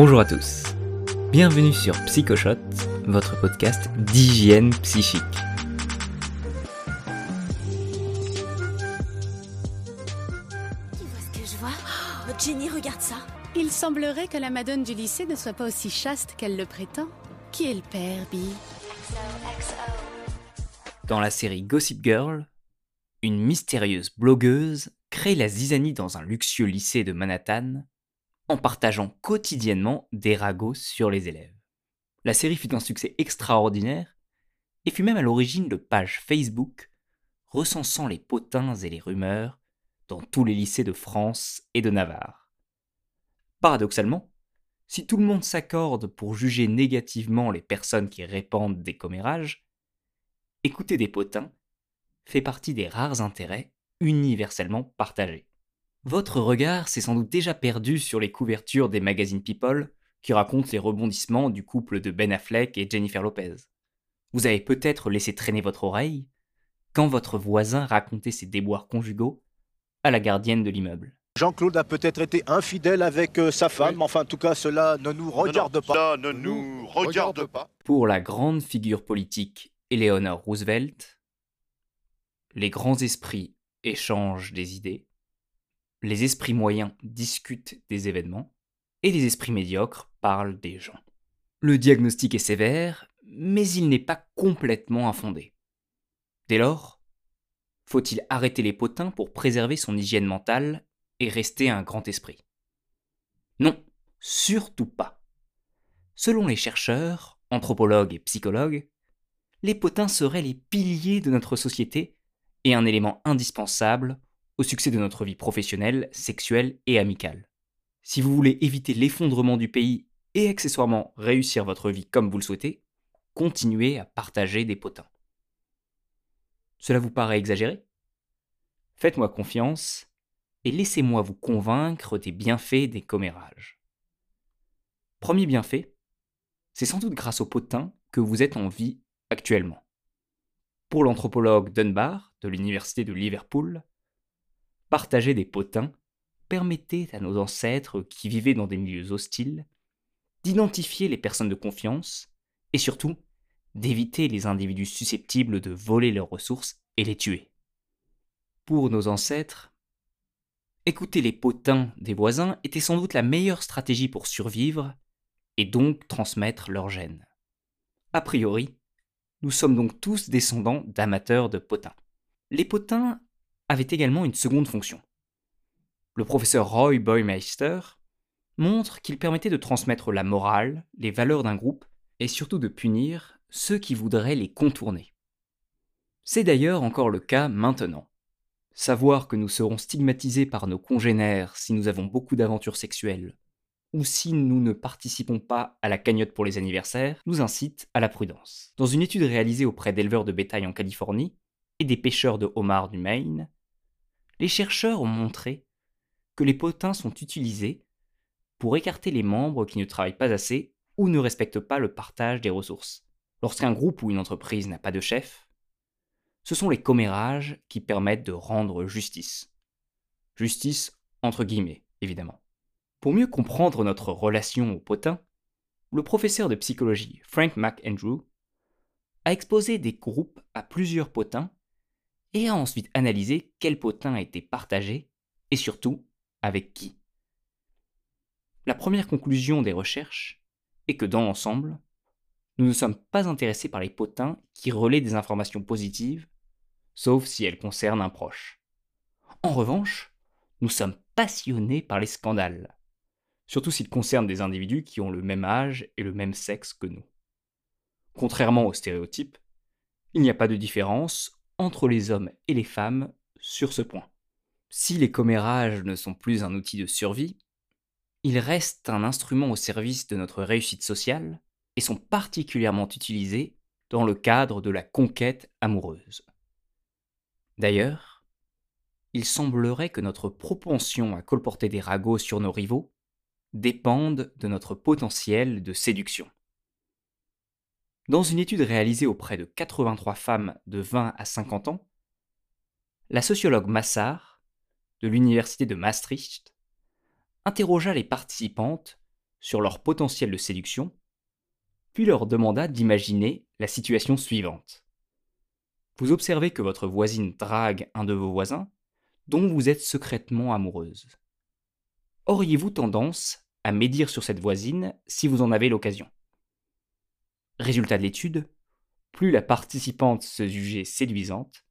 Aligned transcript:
Bonjour 0.00 0.20
à 0.20 0.24
tous. 0.24 0.62
Bienvenue 1.32 1.72
sur 1.72 1.92
Psychoshot, 2.04 2.54
votre 3.08 3.40
podcast 3.40 3.90
d'hygiène 3.96 4.70
psychique. 4.70 5.20
Tu 10.92 11.04
vois 11.04 11.20
ce 11.20 11.40
que 11.40 11.44
je 11.44 11.56
vois? 11.56 11.72
Oh, 12.28 12.32
Jenny, 12.38 12.68
regarde 12.68 13.00
ça. 13.00 13.16
Il 13.56 13.72
semblerait 13.72 14.28
que 14.28 14.36
la 14.36 14.50
madone 14.50 14.84
du 14.84 14.94
lycée 14.94 15.26
ne 15.26 15.34
soit 15.34 15.52
pas 15.52 15.66
aussi 15.66 15.90
chaste 15.90 16.36
qu'elle 16.36 16.56
le 16.56 16.64
prétend. 16.64 17.08
Qui 17.50 17.68
est 17.68 17.74
le 17.74 17.82
père, 17.82 18.24
Bee 18.30 18.54
Dans 21.08 21.18
la 21.18 21.30
série 21.30 21.64
Gossip 21.64 22.04
Girl, 22.04 22.46
une 23.22 23.40
mystérieuse 23.40 24.12
blogueuse 24.16 24.90
crée 25.10 25.34
la 25.34 25.48
zizanie 25.48 25.92
dans 25.92 26.18
un 26.18 26.22
luxueux 26.22 26.66
lycée 26.66 27.02
de 27.02 27.12
Manhattan 27.12 27.82
en 28.48 28.56
partageant 28.56 29.10
quotidiennement 29.20 30.08
des 30.12 30.36
ragots 30.36 30.74
sur 30.74 31.10
les 31.10 31.28
élèves. 31.28 31.54
La 32.24 32.34
série 32.34 32.56
fut 32.56 32.74
un 32.74 32.80
succès 32.80 33.14
extraordinaire 33.18 34.16
et 34.84 34.90
fut 34.90 35.02
même 35.02 35.16
à 35.16 35.22
l'origine 35.22 35.68
de 35.68 35.76
pages 35.76 36.20
Facebook 36.20 36.90
recensant 37.46 38.06
les 38.06 38.18
potins 38.18 38.74
et 38.74 38.90
les 38.90 39.00
rumeurs 39.00 39.58
dans 40.08 40.20
tous 40.20 40.44
les 40.44 40.54
lycées 40.54 40.84
de 40.84 40.92
France 40.92 41.62
et 41.74 41.82
de 41.82 41.90
Navarre. 41.90 42.50
Paradoxalement, 43.60 44.30
si 44.86 45.06
tout 45.06 45.16
le 45.16 45.24
monde 45.24 45.44
s'accorde 45.44 46.06
pour 46.06 46.34
juger 46.34 46.68
négativement 46.68 47.50
les 47.50 47.60
personnes 47.60 48.08
qui 48.08 48.24
répandent 48.24 48.82
des 48.82 48.96
commérages, 48.96 49.66
écouter 50.64 50.96
des 50.96 51.08
potins 51.08 51.52
fait 52.24 52.40
partie 52.42 52.74
des 52.74 52.88
rares 52.88 53.20
intérêts 53.20 53.72
universellement 54.00 54.84
partagés. 54.84 55.47
Votre 56.08 56.40
regard 56.40 56.88
s'est 56.88 57.02
sans 57.02 57.14
doute 57.14 57.28
déjà 57.28 57.52
perdu 57.52 57.98
sur 57.98 58.18
les 58.18 58.32
couvertures 58.32 58.88
des 58.88 58.98
magazines 58.98 59.42
People 59.42 59.92
qui 60.22 60.32
racontent 60.32 60.70
les 60.72 60.78
rebondissements 60.78 61.50
du 61.50 61.62
couple 61.66 62.00
de 62.00 62.10
Ben 62.10 62.32
Affleck 62.32 62.78
et 62.78 62.88
Jennifer 62.90 63.20
Lopez. 63.20 63.56
Vous 64.32 64.46
avez 64.46 64.58
peut-être 64.58 65.10
laissé 65.10 65.34
traîner 65.34 65.60
votre 65.60 65.84
oreille 65.84 66.26
quand 66.94 67.08
votre 67.08 67.36
voisin 67.36 67.84
racontait 67.84 68.30
ses 68.30 68.46
déboires 68.46 68.88
conjugaux 68.88 69.42
à 70.02 70.10
la 70.10 70.18
gardienne 70.18 70.64
de 70.64 70.70
l'immeuble. 70.70 71.14
Jean-Claude 71.38 71.76
a 71.76 71.84
peut-être 71.84 72.22
été 72.22 72.42
infidèle 72.46 73.02
avec 73.02 73.38
euh, 73.38 73.50
sa 73.50 73.68
femme, 73.68 73.90
Oui. 73.90 73.96
mais 73.98 74.04
enfin, 74.04 74.22
en 74.22 74.24
tout 74.24 74.38
cas, 74.38 74.54
cela 74.54 74.96
ne 74.96 75.12
nous 75.12 75.30
regarde 75.30 75.74
Non, 75.74 75.80
non, 75.82 75.86
pas. 75.86 75.94
Ça 75.94 76.16
ne 76.16 76.32
nous 76.32 76.86
regarde 76.86 77.44
pas. 77.48 77.68
Pour 77.84 78.06
la 78.06 78.22
grande 78.22 78.62
figure 78.62 79.04
politique 79.04 79.74
Eleanor 79.90 80.40
Roosevelt, 80.40 81.18
les 82.54 82.70
grands 82.70 82.96
esprits 82.96 83.54
échangent 83.84 84.54
des 84.54 84.74
idées, 84.74 85.04
les 86.02 86.24
esprits 86.24 86.54
moyens 86.54 86.92
discutent 87.02 87.80
des 87.88 88.08
événements, 88.08 88.54
et 89.02 89.12
les 89.12 89.24
esprits 89.24 89.52
médiocres 89.52 90.10
parlent 90.20 90.58
des 90.58 90.78
gens. 90.78 90.98
Le 91.60 91.78
diagnostic 91.78 92.34
est 92.34 92.38
sévère, 92.38 93.08
mais 93.24 93.68
il 93.68 93.88
n'est 93.88 93.98
pas 93.98 94.26
complètement 94.34 95.08
infondé. 95.08 95.54
Dès 96.48 96.58
lors, 96.58 97.02
faut-il 97.84 98.24
arrêter 98.28 98.62
les 98.62 98.72
potins 98.72 99.10
pour 99.10 99.32
préserver 99.32 99.76
son 99.76 99.96
hygiène 99.96 100.26
mentale 100.26 100.84
et 101.20 101.28
rester 101.28 101.70
un 101.70 101.82
grand 101.82 102.06
esprit? 102.06 102.38
Non, 103.58 103.82
surtout 104.20 104.86
pas. 104.86 105.22
Selon 106.14 106.46
les 106.46 106.56
chercheurs, 106.56 107.40
anthropologues 107.50 108.14
et 108.14 108.18
psychologues, 108.18 108.88
les 109.62 109.74
potins 109.74 110.08
seraient 110.08 110.42
les 110.42 110.54
piliers 110.54 111.20
de 111.20 111.30
notre 111.30 111.56
société 111.56 112.16
et 112.64 112.74
un 112.74 112.86
élément 112.86 113.20
indispensable 113.24 114.20
au 114.58 114.64
succès 114.64 114.90
de 114.90 114.98
notre 114.98 115.24
vie 115.24 115.36
professionnelle, 115.36 116.08
sexuelle 116.12 116.78
et 116.86 116.98
amicale. 116.98 117.48
Si 118.02 118.20
vous 118.20 118.34
voulez 118.34 118.58
éviter 118.60 118.92
l'effondrement 118.92 119.56
du 119.56 119.68
pays 119.68 120.06
et 120.34 120.48
accessoirement 120.48 121.14
réussir 121.16 121.64
votre 121.64 121.90
vie 121.90 122.06
comme 122.06 122.28
vous 122.28 122.38
le 122.38 122.44
souhaitez, 122.44 122.82
continuez 123.34 123.98
à 123.98 124.04
partager 124.04 124.64
des 124.64 124.76
potins. 124.76 125.08
Cela 126.78 126.98
vous 126.98 127.10
paraît 127.10 127.38
exagéré? 127.38 127.84
Faites-moi 128.96 129.28
confiance 129.28 130.08
et 130.64 130.72
laissez-moi 130.72 131.22
vous 131.22 131.34
convaincre 131.34 132.18
des 132.18 132.32
bienfaits 132.32 132.90
des 132.90 133.02
commérages. 133.02 133.80
Premier 135.20 135.46
bienfait, 135.46 135.94
c'est 136.72 136.86
sans 136.86 136.98
doute 136.98 137.14
grâce 137.14 137.40
aux 137.40 137.46
potins 137.46 137.92
que 138.10 138.20
vous 138.20 138.42
êtes 138.42 138.56
en 138.56 138.68
vie 138.68 139.00
actuellement. 139.30 139.84
Pour 140.88 141.04
l'anthropologue 141.04 141.72
Dunbar 141.72 142.32
de 142.40 142.48
l'Université 142.48 143.04
de 143.04 143.12
Liverpool, 143.12 143.82
partager 144.90 145.34
des 145.34 145.44
potins 145.44 145.92
permettait 146.48 147.08
à 147.12 147.20
nos 147.20 147.38
ancêtres 147.38 148.02
qui 148.02 148.28
vivaient 148.28 148.54
dans 148.54 148.66
des 148.66 148.76
milieux 148.76 149.12
hostiles 149.12 149.66
d'identifier 150.44 151.08
les 151.08 151.18
personnes 151.18 151.48
de 151.48 151.54
confiance 151.54 152.32
et 152.72 152.78
surtout 152.78 153.16
d'éviter 153.74 154.28
les 154.28 154.46
individus 154.46 154.86
susceptibles 154.86 155.60
de 155.60 155.70
voler 155.70 156.10
leurs 156.10 156.30
ressources 156.30 156.80
et 156.96 157.04
les 157.04 157.16
tuer. 157.16 157.50
Pour 158.64 158.90
nos 158.90 159.08
ancêtres, 159.08 159.72
écouter 160.86 161.20
les 161.20 161.32
potins 161.32 161.92
des 161.98 162.14
voisins 162.14 162.58
était 162.64 162.80
sans 162.80 162.96
doute 162.96 163.14
la 163.14 163.22
meilleure 163.22 163.62
stratégie 163.62 164.08
pour 164.08 164.26
survivre 164.26 164.94
et 165.56 165.64
donc 165.64 166.06
transmettre 166.08 166.70
leurs 166.70 166.88
gènes. 166.88 167.26
A 168.12 168.20
priori, 168.20 168.74
nous 169.42 169.50
sommes 169.50 169.76
donc 169.76 170.00
tous 170.00 170.30
descendants 170.30 170.82
d'amateurs 170.86 171.48
de 171.50 171.58
potins. 171.58 171.94
Les 172.50 172.64
potins 172.64 173.20
avaient 173.68 173.86
également 173.90 174.24
une 174.24 174.34
seconde 174.34 174.68
fonction. 174.68 175.00
Le 176.14 176.24
professeur 176.24 176.68
Roy 176.70 176.98
Boymeister 176.98 177.80
montre 178.56 179.00
qu'ils 179.00 179.18
permettaient 179.18 179.50
de 179.50 179.56
transmettre 179.56 180.12
la 180.12 180.24
morale, 180.24 180.84
les 180.96 181.10
valeurs 181.10 181.42
d'un 181.42 181.54
groupe 181.54 181.84
et 182.18 182.28
surtout 182.28 182.58
de 182.58 182.68
punir 182.68 183.38
ceux 183.50 183.78
qui 183.78 183.94
voudraient 183.94 184.34
les 184.34 184.52
contourner. 184.52 185.14
C'est 186.24 186.44
d'ailleurs 186.44 186.82
encore 186.82 187.10
le 187.10 187.20
cas 187.20 187.48
maintenant. 187.48 188.10
Savoir 188.74 189.28
que 189.28 189.36
nous 189.36 189.48
serons 189.48 189.78
stigmatisés 189.78 190.46
par 190.46 190.66
nos 190.66 190.78
congénères 190.78 191.56
si 191.56 191.72
nous 191.72 191.88
avons 191.88 192.04
beaucoup 192.04 192.36
d'aventures 192.36 192.76
sexuelles 192.76 193.36
ou 193.92 194.04
si 194.04 194.32
nous 194.32 194.60
ne 194.60 194.72
participons 194.72 195.38
pas 195.38 195.78
à 195.82 195.88
la 195.88 195.98
cagnotte 195.98 196.32
pour 196.32 196.44
les 196.44 196.58
anniversaires, 196.58 197.22
nous 197.26 197.40
incite 197.40 197.88
à 197.94 198.00
la 198.00 198.08
prudence. 198.08 198.72
Dans 198.76 198.86
une 198.86 199.02
étude 199.02 199.22
réalisée 199.22 199.64
auprès 199.64 199.92
d'éleveurs 199.92 200.24
de 200.24 200.32
bétail 200.32 200.66
en 200.66 200.72
Californie 200.72 201.34
et 201.78 201.84
des 201.84 201.96
pêcheurs 201.96 202.38
de 202.38 202.50
homards 202.54 202.90
du 202.90 202.98
Maine, 202.98 203.48
les 204.38 204.48
chercheurs 204.48 205.00
ont 205.00 205.06
montré 205.06 205.64
que 206.36 206.44
les 206.44 206.54
potins 206.54 206.94
sont 206.94 207.12
utilisés 207.14 207.84
pour 208.58 208.76
écarter 208.76 209.10
les 209.10 209.22
membres 209.22 209.64
qui 209.64 209.78
ne 209.78 209.84
travaillent 209.84 210.16
pas 210.16 210.32
assez 210.32 210.72
ou 210.96 211.08
ne 211.08 211.18
respectent 211.18 211.60
pas 211.60 211.78
le 211.78 211.94
partage 211.94 212.40
des 212.40 212.50
ressources. 212.50 213.04
Lorsqu'un 213.42 213.72
groupe 213.72 214.02
ou 214.02 214.10
une 214.10 214.18
entreprise 214.18 214.68
n'a 214.68 214.78
pas 214.78 214.90
de 214.90 215.00
chef, 215.00 215.48
ce 216.44 216.54
sont 216.54 216.70
les 216.70 216.82
commérages 216.82 217.60
qui 217.68 217.80
permettent 217.80 218.26
de 218.26 218.32
rendre 218.32 218.86
justice. 218.86 219.52
Justice 220.36 220.98
entre 221.22 221.44
guillemets, 221.44 221.84
évidemment. 222.00 222.40
Pour 223.00 223.12
mieux 223.12 223.26
comprendre 223.26 223.84
notre 223.84 224.12
relation 224.12 224.72
aux 224.72 224.80
potins, 224.80 225.20
le 225.92 226.02
professeur 226.02 226.48
de 226.48 226.54
psychologie 226.54 227.20
Frank 227.24 227.56
McAndrew 227.56 228.26
a 229.24 229.32
exposé 229.32 229.78
des 229.78 229.94
groupes 229.94 230.40
à 230.54 230.62
plusieurs 230.62 231.10
potins 231.10 231.50
et 232.34 232.48
a 232.48 232.54
ensuite 232.54 232.90
analysé 232.94 233.52
quels 233.58 233.78
potins 233.78 234.16
étaient 234.16 234.42
partagés 234.42 235.10
et 235.50 235.56
surtout 235.56 236.06
avec 236.42 236.72
qui. 236.74 236.98
La 238.66 238.74
première 238.74 239.08
conclusion 239.08 239.62
des 239.62 239.72
recherches 239.72 240.42
est 240.88 240.96
que 240.96 241.06
dans 241.06 241.22
l'ensemble, 241.22 241.78
nous 242.58 242.66
ne 242.66 242.72
sommes 242.72 242.96
pas 242.96 243.28
intéressés 243.28 243.68
par 243.68 243.80
les 243.80 243.90
potins 243.90 244.40
qui 244.52 244.70
relaient 244.70 245.00
des 245.00 245.14
informations 245.14 245.62
positives, 245.62 246.28
sauf 246.94 247.24
si 247.24 247.44
elles 247.44 247.58
concernent 247.58 248.02
un 248.02 248.10
proche. 248.10 248.60
En 249.42 249.52
revanche, 249.52 250.12
nous 250.60 250.68
sommes 250.68 250.96
passionnés 251.14 251.82
par 251.82 252.00
les 252.00 252.06
scandales 252.06 252.78
surtout 253.48 253.70
s'ils 253.70 253.88
concernent 253.88 254.28
des 254.28 254.42
individus 254.42 254.84
qui 254.84 255.00
ont 255.00 255.10
le 255.10 255.22
même 255.22 255.44
âge 255.44 255.88
et 255.96 256.04
le 256.04 256.12
même 256.12 256.34
sexe 256.34 256.72
que 256.72 256.86
nous. 256.86 257.04
Contrairement 258.12 258.66
aux 258.66 258.74
stéréotypes, 258.74 259.38
il 260.14 260.22
n'y 260.22 260.30
a 260.30 260.34
pas 260.34 260.48
de 260.48 260.56
différence 260.56 261.37
entre 261.58 261.88
les 261.88 262.10
hommes 262.10 262.30
et 262.46 262.54
les 262.54 262.64
femmes 262.64 263.12
sur 263.40 263.72
ce 263.72 263.82
point. 263.82 264.08
Si 264.70 264.94
les 264.94 265.10
commérages 265.10 265.82
ne 265.82 265.96
sont 265.96 266.14
plus 266.14 266.42
un 266.42 266.54
outil 266.54 266.78
de 266.78 266.86
survie, 266.86 267.36
ils 268.22 268.38
restent 268.38 268.88
un 268.88 269.04
instrument 269.04 269.50
au 269.50 269.56
service 269.56 270.06
de 270.06 270.16
notre 270.16 270.42
réussite 270.42 270.82
sociale 270.82 271.40
et 271.76 271.80
sont 271.80 271.96
particulièrement 271.96 272.88
utilisés 272.88 273.56
dans 273.90 274.04
le 274.04 274.14
cadre 274.14 274.60
de 274.60 274.70
la 274.70 274.82
conquête 274.82 275.50
amoureuse. 275.60 276.22
D'ailleurs, 277.56 278.24
il 279.14 279.24
semblerait 279.24 279.88
que 279.88 280.00
notre 280.00 280.28
propension 280.28 281.16
à 281.16 281.22
colporter 281.22 281.68
des 281.68 281.80
ragots 281.80 282.18
sur 282.18 282.40
nos 282.40 282.52
rivaux 282.52 282.92
dépendent 283.54 284.32
de 284.36 284.48
notre 284.48 284.74
potentiel 284.74 285.62
de 285.62 285.72
séduction. 285.72 286.30
Dans 288.08 288.22
une 288.22 288.38
étude 288.38 288.62
réalisée 288.62 289.04
auprès 289.04 289.36
de 289.36 289.44
83 289.44 290.14
femmes 290.14 290.58
de 290.66 290.80
20 290.80 291.12
à 291.18 291.24
50 291.26 291.68
ans, 291.68 291.86
la 293.10 293.20
sociologue 293.20 293.66
Massard, 293.66 294.40
de 295.02 295.08
l'université 295.08 295.66
de 295.66 295.74
Maastricht, 295.74 296.54
interrogea 297.44 297.92
les 297.92 298.04
participantes 298.04 298.98
sur 299.40 299.60
leur 299.60 299.82
potentiel 299.82 300.30
de 300.30 300.38
séduction, 300.38 300.96
puis 301.92 302.06
leur 302.06 302.26
demanda 302.26 302.66
d'imaginer 302.66 303.44
la 303.58 303.66
situation 303.66 304.16
suivante. 304.16 304.84
Vous 305.98 306.10
observez 306.10 306.50
que 306.50 306.62
votre 306.62 306.86
voisine 306.86 307.36
drague 307.36 307.90
un 307.92 308.04
de 308.04 308.14
vos 308.14 308.32
voisins, 308.32 308.70
dont 309.26 309.46
vous 309.46 309.68
êtes 309.68 309.82
secrètement 309.82 310.54
amoureuse. 310.54 311.06
Auriez-vous 312.24 312.70
tendance 312.70 313.44
à 313.64 313.72
médire 313.72 314.08
sur 314.08 314.24
cette 314.24 314.40
voisine 314.40 314.94
si 315.06 315.28
vous 315.28 315.42
en 315.42 315.52
avez 315.52 315.68
l'occasion? 315.68 316.08
Résultat 317.58 317.98
de 317.98 318.02
l'étude, 318.02 318.48
plus 319.12 319.30
la 319.30 319.42
participante 319.42 320.22
se 320.22 320.46
jugeait 320.46 320.84
séduisante, 320.84 321.64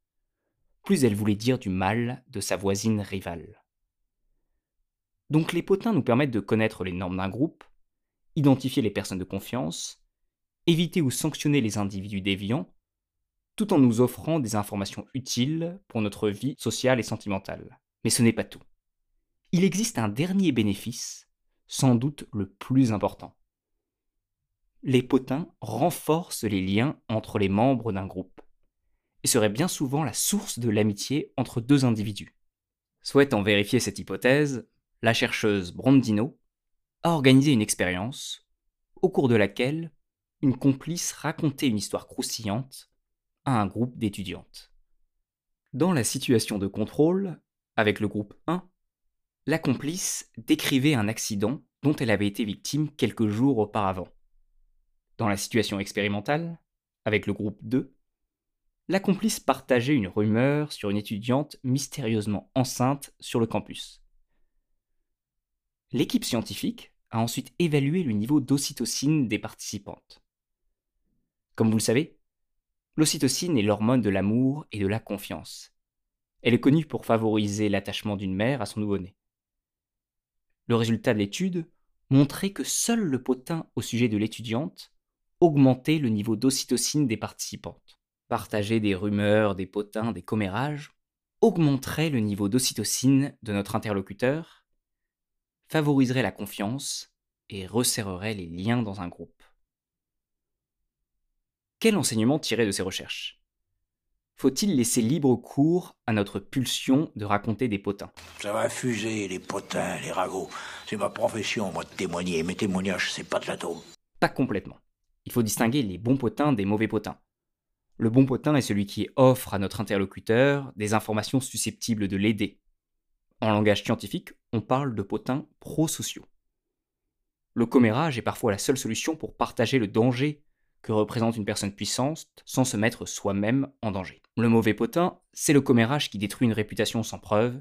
plus 0.82 1.04
elle 1.04 1.14
voulait 1.14 1.34
dire 1.34 1.58
du 1.58 1.70
mal 1.70 2.24
de 2.28 2.40
sa 2.40 2.56
voisine 2.56 3.00
rivale. 3.00 3.62
Donc 5.30 5.52
les 5.52 5.62
potins 5.62 5.92
nous 5.92 6.02
permettent 6.02 6.30
de 6.30 6.40
connaître 6.40 6.84
les 6.84 6.92
normes 6.92 7.16
d'un 7.16 7.28
groupe, 7.28 7.64
identifier 8.36 8.82
les 8.82 8.90
personnes 8.90 9.18
de 9.18 9.24
confiance, 9.24 10.02
éviter 10.66 11.00
ou 11.00 11.10
sanctionner 11.10 11.60
les 11.60 11.78
individus 11.78 12.20
déviants, 12.20 12.74
tout 13.56 13.72
en 13.72 13.78
nous 13.78 14.00
offrant 14.00 14.40
des 14.40 14.54
informations 14.54 15.06
utiles 15.14 15.80
pour 15.88 16.02
notre 16.02 16.28
vie 16.28 16.54
sociale 16.58 17.00
et 17.00 17.02
sentimentale. 17.02 17.80
Mais 18.04 18.10
ce 18.10 18.22
n'est 18.22 18.32
pas 18.32 18.44
tout. 18.44 18.62
Il 19.52 19.64
existe 19.64 19.98
un 19.98 20.08
dernier 20.08 20.52
bénéfice, 20.52 21.28
sans 21.66 21.94
doute 21.94 22.26
le 22.32 22.50
plus 22.50 22.92
important. 22.92 23.37
Les 24.88 25.02
potins 25.02 25.52
renforcent 25.60 26.44
les 26.44 26.64
liens 26.64 26.98
entre 27.10 27.38
les 27.38 27.50
membres 27.50 27.92
d'un 27.92 28.06
groupe, 28.06 28.40
et 29.22 29.26
seraient 29.26 29.50
bien 29.50 29.68
souvent 29.68 30.02
la 30.02 30.14
source 30.14 30.58
de 30.58 30.70
l'amitié 30.70 31.30
entre 31.36 31.60
deux 31.60 31.84
individus. 31.84 32.34
Souhaitant 33.02 33.42
vérifier 33.42 33.80
cette 33.80 33.98
hypothèse, 33.98 34.66
la 35.02 35.12
chercheuse 35.12 35.72
Brondino 35.72 36.38
a 37.02 37.10
organisé 37.10 37.52
une 37.52 37.60
expérience 37.60 38.48
au 39.02 39.10
cours 39.10 39.28
de 39.28 39.34
laquelle 39.34 39.92
une 40.40 40.56
complice 40.56 41.12
racontait 41.12 41.68
une 41.68 41.76
histoire 41.76 42.06
croustillante 42.06 42.90
à 43.44 43.60
un 43.60 43.66
groupe 43.66 43.98
d'étudiantes. 43.98 44.72
Dans 45.74 45.92
la 45.92 46.02
situation 46.02 46.56
de 46.56 46.66
contrôle, 46.66 47.38
avec 47.76 48.00
le 48.00 48.08
groupe 48.08 48.32
1, 48.46 48.66
la 49.44 49.58
complice 49.58 50.32
décrivait 50.38 50.94
un 50.94 51.08
accident 51.08 51.62
dont 51.82 51.94
elle 51.96 52.10
avait 52.10 52.26
été 52.26 52.42
victime 52.46 52.90
quelques 52.90 53.28
jours 53.28 53.58
auparavant. 53.58 54.08
Dans 55.18 55.28
la 55.28 55.36
situation 55.36 55.80
expérimentale, 55.80 56.60
avec 57.04 57.26
le 57.26 57.32
groupe 57.32 57.58
2, 57.62 57.92
la 58.86 59.00
complice 59.00 59.40
partageait 59.40 59.94
une 59.94 60.06
rumeur 60.06 60.72
sur 60.72 60.90
une 60.90 60.96
étudiante 60.96 61.56
mystérieusement 61.64 62.50
enceinte 62.54 63.12
sur 63.18 63.40
le 63.40 63.46
campus. 63.46 64.00
L'équipe 65.90 66.24
scientifique 66.24 66.92
a 67.10 67.18
ensuite 67.18 67.52
évalué 67.58 68.04
le 68.04 68.12
niveau 68.12 68.40
d'ocytocine 68.40 69.26
des 69.26 69.40
participantes. 69.40 70.22
Comme 71.56 71.68
vous 71.68 71.78
le 71.78 71.82
savez, 71.82 72.16
l'ocytocine 72.94 73.58
est 73.58 73.62
l'hormone 73.62 74.02
de 74.02 74.10
l'amour 74.10 74.66
et 74.70 74.78
de 74.78 74.86
la 74.86 75.00
confiance. 75.00 75.74
Elle 76.42 76.54
est 76.54 76.60
connue 76.60 76.86
pour 76.86 77.04
favoriser 77.04 77.68
l'attachement 77.68 78.16
d'une 78.16 78.36
mère 78.36 78.62
à 78.62 78.66
son 78.66 78.80
nouveau-né. 78.80 79.16
Le 80.68 80.76
résultat 80.76 81.12
de 81.12 81.18
l'étude 81.18 81.68
montrait 82.08 82.52
que 82.52 82.62
seul 82.62 83.00
le 83.00 83.20
potin 83.20 83.66
au 83.74 83.82
sujet 83.82 84.08
de 84.08 84.16
l'étudiante 84.16 84.92
augmentait 85.40 85.98
le 85.98 86.08
niveau 86.08 86.36
d'ocytocine 86.36 87.06
des 87.06 87.16
participantes. 87.16 87.98
Partager 88.28 88.80
des 88.80 88.94
rumeurs, 88.94 89.54
des 89.54 89.66
potins, 89.66 90.12
des 90.12 90.22
commérages 90.22 90.92
augmenterait 91.40 92.10
le 92.10 92.20
niveau 92.20 92.48
d'ocytocine 92.48 93.36
de 93.42 93.52
notre 93.52 93.76
interlocuteur 93.76 94.64
favoriserait 95.68 96.22
la 96.22 96.32
confiance 96.32 97.14
et 97.50 97.66
resserrerait 97.66 98.34
les 98.34 98.46
liens 98.46 98.82
dans 98.82 99.00
un 99.00 99.08
groupe. 99.08 99.42
Quel 101.78 101.96
enseignement 101.96 102.38
tirer 102.38 102.66
de 102.66 102.72
ces 102.72 102.82
recherches? 102.82 103.40
Faut-il 104.36 104.76
laisser 104.76 105.02
libre 105.02 105.34
cours 105.36 105.96
à 106.06 106.12
notre 106.12 106.38
pulsion 106.38 107.10
de 107.16 107.24
raconter 107.24 107.68
des 107.68 107.78
potins? 107.78 108.12
Ça 108.40 108.52
va 108.52 108.68
fuser, 108.68 109.26
les 109.28 109.38
potins, 109.38 109.96
les 110.00 110.12
ragots. 110.12 110.48
C'est 110.86 110.96
ma 110.96 111.10
profession, 111.10 111.72
moi, 111.72 111.84
de 111.84 111.88
témoigner. 111.90 112.42
Mes 112.42 112.54
témoignages, 112.54 113.12
c'est 113.12 113.24
pas 113.28 113.40
de 113.40 113.46
l'atome. 113.46 113.80
Pas 114.20 114.28
complètement. 114.28 114.78
Il 115.28 115.32
faut 115.32 115.42
distinguer 115.42 115.82
les 115.82 115.98
bons 115.98 116.16
potins 116.16 116.54
des 116.54 116.64
mauvais 116.64 116.88
potins. 116.88 117.18
Le 117.98 118.08
bon 118.08 118.24
potin 118.24 118.54
est 118.54 118.62
celui 118.62 118.86
qui 118.86 119.10
offre 119.14 119.52
à 119.52 119.58
notre 119.58 119.82
interlocuteur 119.82 120.72
des 120.76 120.94
informations 120.94 121.38
susceptibles 121.38 122.08
de 122.08 122.16
l'aider, 122.16 122.58
en 123.42 123.50
langage 123.50 123.84
scientifique, 123.84 124.32
on 124.54 124.62
parle 124.62 124.94
de 124.94 125.02
potins 125.02 125.46
prosociaux. 125.60 126.24
Le 127.52 127.66
commérage 127.66 128.16
est 128.16 128.22
parfois 128.22 128.52
la 128.52 128.56
seule 128.56 128.78
solution 128.78 129.16
pour 129.16 129.36
partager 129.36 129.78
le 129.78 129.86
danger 129.86 130.42
que 130.80 130.92
représente 130.92 131.36
une 131.36 131.44
personne 131.44 131.74
puissante 131.74 132.26
sans 132.46 132.64
se 132.64 132.78
mettre 132.78 133.04
soi-même 133.04 133.68
en 133.82 133.90
danger. 133.90 134.22
Le 134.38 134.48
mauvais 134.48 134.72
potin, 134.72 135.20
c'est 135.34 135.52
le 135.52 135.60
commérage 135.60 136.08
qui 136.08 136.16
détruit 136.16 136.46
une 136.46 136.54
réputation 136.54 137.02
sans 137.02 137.18
preuve, 137.18 137.60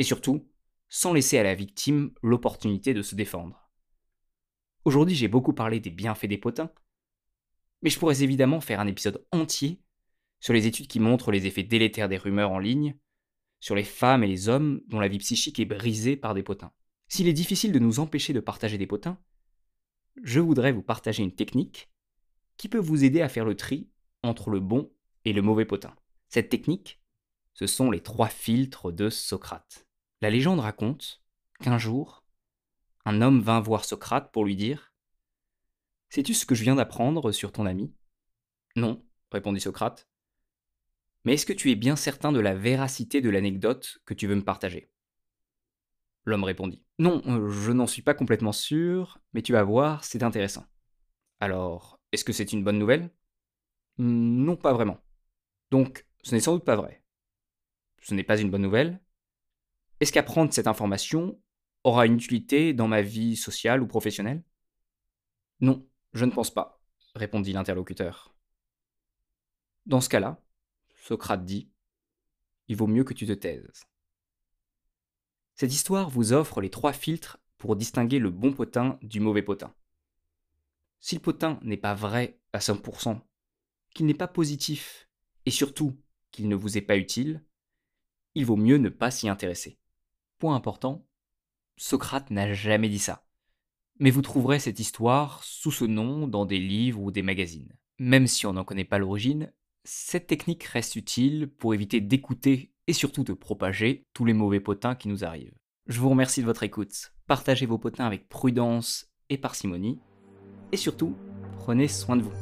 et 0.00 0.02
surtout, 0.02 0.50
sans 0.88 1.12
laisser 1.12 1.38
à 1.38 1.44
la 1.44 1.54
victime 1.54 2.10
l'opportunité 2.24 2.92
de 2.92 3.02
se 3.02 3.14
défendre. 3.14 3.61
Aujourd'hui, 4.84 5.14
j'ai 5.14 5.28
beaucoup 5.28 5.52
parlé 5.52 5.78
des 5.80 5.90
bienfaits 5.90 6.26
des 6.26 6.38
potins, 6.38 6.72
mais 7.82 7.90
je 7.90 7.98
pourrais 7.98 8.22
évidemment 8.22 8.60
faire 8.60 8.80
un 8.80 8.86
épisode 8.86 9.24
entier 9.30 9.80
sur 10.40 10.52
les 10.52 10.66
études 10.66 10.88
qui 10.88 10.98
montrent 10.98 11.30
les 11.30 11.46
effets 11.46 11.62
délétères 11.62 12.08
des 12.08 12.16
rumeurs 12.16 12.50
en 12.50 12.58
ligne, 12.58 12.96
sur 13.60 13.76
les 13.76 13.84
femmes 13.84 14.24
et 14.24 14.26
les 14.26 14.48
hommes 14.48 14.80
dont 14.88 14.98
la 14.98 15.06
vie 15.06 15.18
psychique 15.18 15.60
est 15.60 15.64
brisée 15.64 16.16
par 16.16 16.34
des 16.34 16.42
potins. 16.42 16.72
S'il 17.06 17.28
est 17.28 17.32
difficile 17.32 17.70
de 17.70 17.78
nous 17.78 18.00
empêcher 18.00 18.32
de 18.32 18.40
partager 18.40 18.76
des 18.76 18.88
potins, 18.88 19.18
je 20.22 20.40
voudrais 20.40 20.72
vous 20.72 20.82
partager 20.82 21.22
une 21.22 21.34
technique 21.34 21.88
qui 22.56 22.68
peut 22.68 22.78
vous 22.78 23.04
aider 23.04 23.20
à 23.20 23.28
faire 23.28 23.44
le 23.44 23.56
tri 23.56 23.88
entre 24.24 24.50
le 24.50 24.58
bon 24.58 24.92
et 25.24 25.32
le 25.32 25.42
mauvais 25.42 25.64
potin. 25.64 25.94
Cette 26.28 26.48
technique, 26.48 27.00
ce 27.54 27.66
sont 27.66 27.90
les 27.90 28.00
trois 28.00 28.28
filtres 28.28 28.92
de 28.92 29.10
Socrate. 29.10 29.86
La 30.20 30.30
légende 30.30 30.60
raconte 30.60 31.22
qu'un 31.60 31.78
jour, 31.78 32.21
un 33.04 33.20
homme 33.22 33.40
vint 33.40 33.60
voir 33.60 33.84
Socrate 33.84 34.32
pour 34.32 34.44
lui 34.44 34.56
dire 34.56 34.92
Sais-tu 36.10 36.34
ce 36.34 36.46
que 36.46 36.54
je 36.54 36.62
viens 36.62 36.74
d'apprendre 36.74 37.32
sur 37.32 37.52
ton 37.52 37.66
ami 37.66 37.94
Non, 38.76 39.04
répondit 39.30 39.60
Socrate. 39.60 40.08
Mais 41.24 41.34
est-ce 41.34 41.46
que 41.46 41.52
tu 41.52 41.70
es 41.70 41.74
bien 41.74 41.96
certain 41.96 42.32
de 42.32 42.40
la 42.40 42.54
véracité 42.54 43.20
de 43.20 43.30
l'anecdote 43.30 43.98
que 44.04 44.14
tu 44.14 44.26
veux 44.26 44.34
me 44.34 44.44
partager? 44.44 44.90
L'homme 46.24 46.44
répondit. 46.44 46.84
Non, 46.98 47.22
euh, 47.26 47.48
je 47.50 47.72
n'en 47.72 47.86
suis 47.86 48.02
pas 48.02 48.14
complètement 48.14 48.52
sûr, 48.52 49.18
mais 49.32 49.42
tu 49.42 49.52
vas 49.52 49.62
voir, 49.62 50.04
c'est 50.04 50.22
intéressant. 50.22 50.66
Alors, 51.40 52.00
est-ce 52.12 52.24
que 52.24 52.32
c'est 52.32 52.52
une 52.52 52.62
bonne 52.62 52.78
nouvelle 52.78 53.10
hmm, 53.98 54.44
Non, 54.44 54.56
pas 54.56 54.72
vraiment. 54.72 54.98
Donc, 55.70 56.06
ce 56.22 56.34
n'est 56.34 56.40
sans 56.40 56.54
doute 56.54 56.64
pas 56.64 56.76
vrai. 56.76 57.02
Ce 58.02 58.14
n'est 58.14 58.22
pas 58.22 58.40
une 58.40 58.50
bonne 58.50 58.62
nouvelle. 58.62 59.00
Est-ce 60.00 60.12
qu'apprendre 60.12 60.52
cette 60.52 60.66
information 60.66 61.40
aura 61.84 62.06
une 62.06 62.14
utilité 62.14 62.72
dans 62.72 62.88
ma 62.88 63.02
vie 63.02 63.36
sociale 63.36 63.82
ou 63.82 63.86
professionnelle? 63.86 64.42
Non, 65.60 65.86
je 66.12 66.24
ne 66.24 66.30
pense 66.30 66.52
pas, 66.52 66.82
répondit 67.14 67.52
l'interlocuteur. 67.52 68.34
Dans 69.86 70.00
ce 70.00 70.08
cas-là, 70.08 70.40
Socrate 70.94 71.44
dit 71.44 71.70
Il 72.68 72.76
vaut 72.76 72.86
mieux 72.86 73.04
que 73.04 73.14
tu 73.14 73.26
te 73.26 73.32
taises. 73.32 73.84
Cette 75.54 75.72
histoire 75.72 76.08
vous 76.08 76.32
offre 76.32 76.60
les 76.60 76.70
trois 76.70 76.92
filtres 76.92 77.38
pour 77.58 77.76
distinguer 77.76 78.18
le 78.18 78.30
bon 78.30 78.52
potin 78.52 78.98
du 79.02 79.20
mauvais 79.20 79.42
potin. 79.42 79.74
Si 81.00 81.14
le 81.14 81.20
potin 81.20 81.58
n'est 81.62 81.76
pas 81.76 81.94
vrai 81.94 82.40
à 82.52 82.58
100%, 82.58 83.20
qu'il 83.94 84.06
n'est 84.06 84.14
pas 84.14 84.28
positif, 84.28 85.08
et 85.46 85.50
surtout 85.50 85.96
qu'il 86.30 86.48
ne 86.48 86.54
vous 86.54 86.78
est 86.78 86.82
pas 86.82 86.96
utile, 86.96 87.44
il 88.34 88.46
vaut 88.46 88.56
mieux 88.56 88.78
ne 88.78 88.88
pas 88.88 89.10
s'y 89.10 89.28
intéresser. 89.28 89.78
Point 90.38 90.54
important, 90.54 91.06
Socrate 91.76 92.30
n'a 92.30 92.52
jamais 92.52 92.88
dit 92.88 92.98
ça. 92.98 93.24
Mais 93.98 94.10
vous 94.10 94.22
trouverez 94.22 94.58
cette 94.58 94.80
histoire 94.80 95.42
sous 95.44 95.70
ce 95.70 95.84
nom 95.84 96.26
dans 96.26 96.46
des 96.46 96.58
livres 96.58 97.00
ou 97.00 97.10
des 97.10 97.22
magazines. 97.22 97.76
Même 97.98 98.26
si 98.26 98.46
on 98.46 98.54
n'en 98.54 98.64
connaît 98.64 98.84
pas 98.84 98.98
l'origine, 98.98 99.52
cette 99.84 100.26
technique 100.26 100.64
reste 100.64 100.96
utile 100.96 101.48
pour 101.48 101.74
éviter 101.74 102.00
d'écouter 102.00 102.72
et 102.86 102.92
surtout 102.92 103.24
de 103.24 103.32
propager 103.32 104.06
tous 104.12 104.24
les 104.24 104.32
mauvais 104.32 104.60
potins 104.60 104.94
qui 104.94 105.08
nous 105.08 105.24
arrivent. 105.24 105.54
Je 105.86 106.00
vous 106.00 106.10
remercie 106.10 106.40
de 106.40 106.46
votre 106.46 106.62
écoute. 106.62 107.12
Partagez 107.26 107.66
vos 107.66 107.78
potins 107.78 108.06
avec 108.06 108.28
prudence 108.28 109.12
et 109.28 109.38
parcimonie. 109.38 110.00
Et 110.72 110.76
surtout, 110.76 111.16
prenez 111.58 111.88
soin 111.88 112.16
de 112.16 112.22
vous. 112.22 112.32